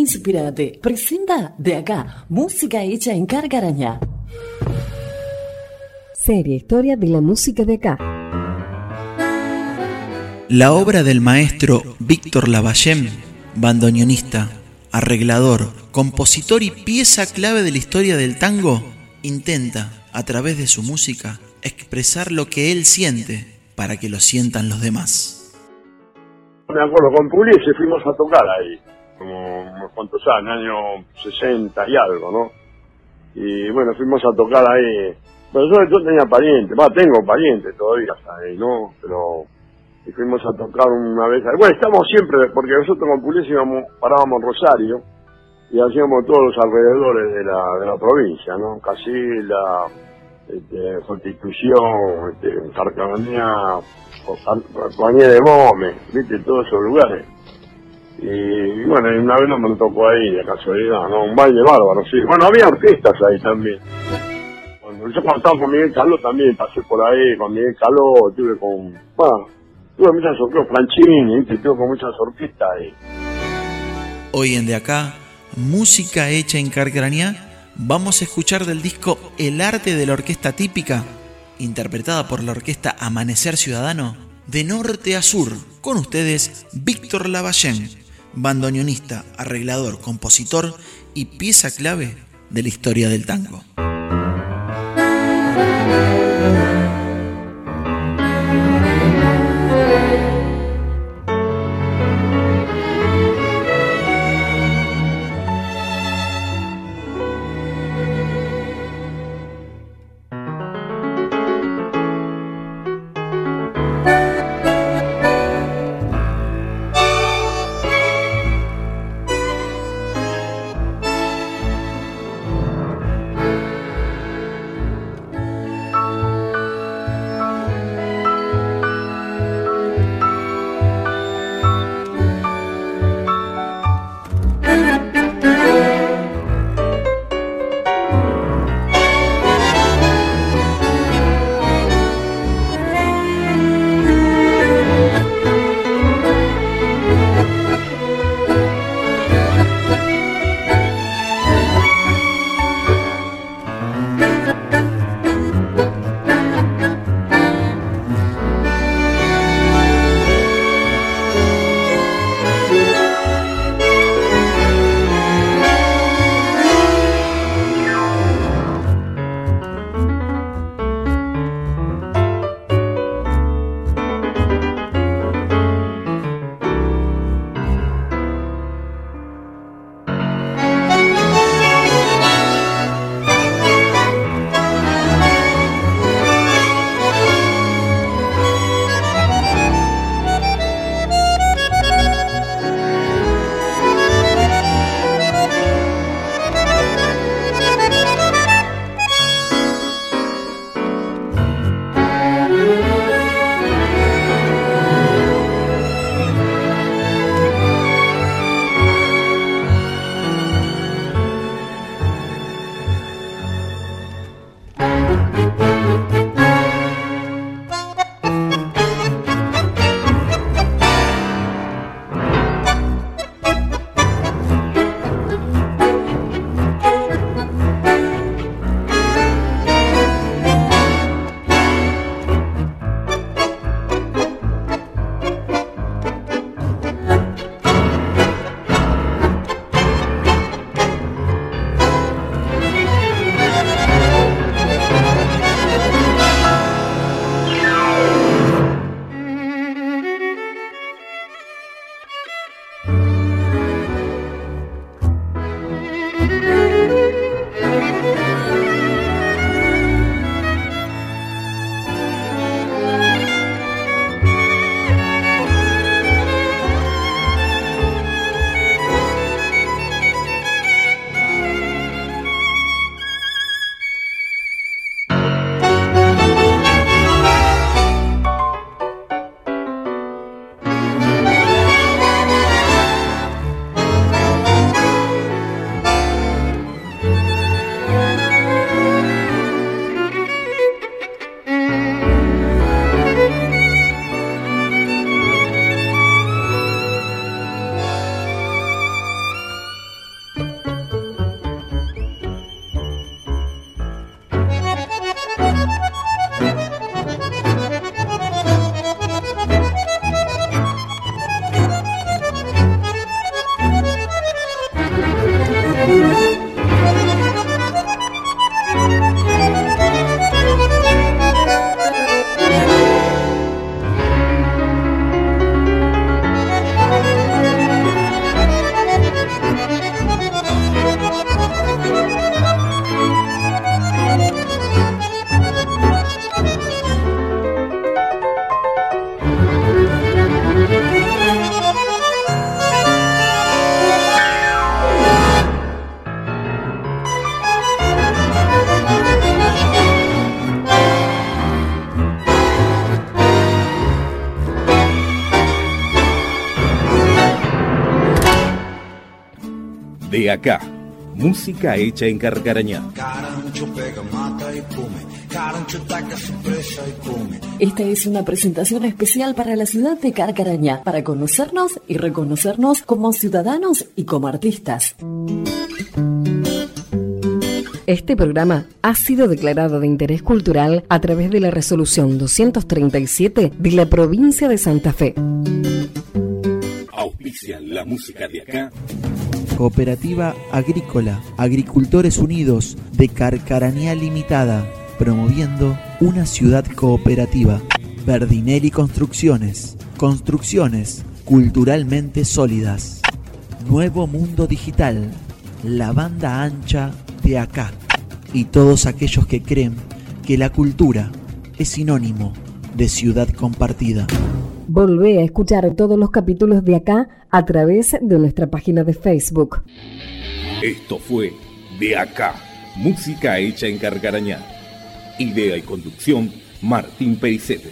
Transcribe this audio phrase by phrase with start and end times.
[0.00, 4.00] Inspirate presenta de acá música hecha en Cargaraña.
[6.14, 7.98] Serie Historia de la música de acá.
[10.48, 13.10] La obra del maestro Víctor Lavallem,
[13.56, 14.48] bandoneonista,
[14.90, 18.82] arreglador, compositor y pieza clave de la historia del tango,
[19.20, 24.70] intenta, a través de su música, expresar lo que él siente para que lo sientan
[24.70, 25.52] los demás.
[26.70, 28.80] Me acuerdo, con Pugliese fuimos a tocar ahí,
[29.20, 32.50] como unos cuantos años, año 60 y algo, ¿no?
[33.34, 35.14] Y bueno, fuimos a tocar ahí.
[35.52, 38.94] Pero yo, tenía parientes, va, tengo parientes todavía ahí, ¿no?
[39.02, 39.44] Pero
[40.06, 41.44] y fuimos a tocar una vez.
[41.58, 45.02] Bueno, estamos siempre, porque nosotros con Pugliese íbamos, parábamos en Rosario
[45.70, 48.80] y hacíamos todos los alrededores de la, de la provincia, ¿no?
[48.80, 49.84] Casilla,
[50.48, 52.56] este, Constitución, este,
[54.96, 57.26] Compañía de Gómez, viste, todos esos lugares.
[58.22, 61.24] Y, bueno, una vez no me tocó ahí, de casualidad, ¿no?
[61.24, 62.18] Un baile bárbaro, sí.
[62.28, 63.78] Bueno, había orquestas ahí también.
[64.82, 68.58] Bueno, yo cuando estaba con Miguel Caló también, pasé por ahí con Miguel Caló, estuve
[68.58, 69.46] con, bueno,
[69.96, 71.58] tuve muchas orquestas, Franchini, ¿viste?
[71.58, 72.94] Tuve con muchas orquestas ahí.
[74.32, 75.14] Hoy en De Acá,
[75.56, 81.04] música hecha en Carcranía, vamos a escuchar del disco El arte de la orquesta típica,
[81.58, 84.14] interpretada por la orquesta Amanecer Ciudadano,
[84.46, 87.88] de norte a sur, con ustedes Víctor Lavallén,
[88.34, 90.76] bandoneonista, arreglador, compositor
[91.14, 92.16] y pieza clave
[92.50, 93.64] de la historia del tango.
[360.10, 360.60] De acá,
[361.14, 362.82] música hecha en Carcarañá.
[367.60, 373.12] Esta es una presentación especial para la ciudad de Carcarañá, para conocernos y reconocernos como
[373.12, 374.96] ciudadanos y como artistas.
[377.86, 383.70] Este programa ha sido declarado de interés cultural a través de la resolución 237 de
[383.72, 385.14] la provincia de Santa Fe.
[386.92, 388.72] Auspicia la música de acá.
[389.60, 394.66] Cooperativa Agrícola, Agricultores Unidos de Carcaranía Limitada,
[394.98, 397.60] promoviendo una ciudad cooperativa.
[398.06, 403.02] Verdinelli Construcciones, construcciones culturalmente sólidas.
[403.68, 405.10] Nuevo Mundo Digital,
[405.62, 406.92] la banda ancha
[407.22, 407.70] de acá.
[408.32, 409.74] Y todos aquellos que creen
[410.24, 411.12] que la cultura
[411.58, 412.32] es sinónimo
[412.78, 414.06] de ciudad compartida.
[414.72, 419.64] Volvé a escuchar todos los capítulos de acá a través de nuestra página de Facebook.
[420.62, 421.32] Esto fue
[421.80, 422.36] De acá,
[422.76, 424.38] música hecha en Carcarañá.
[425.18, 426.30] Idea y conducción,
[426.62, 427.70] Martín Pericete.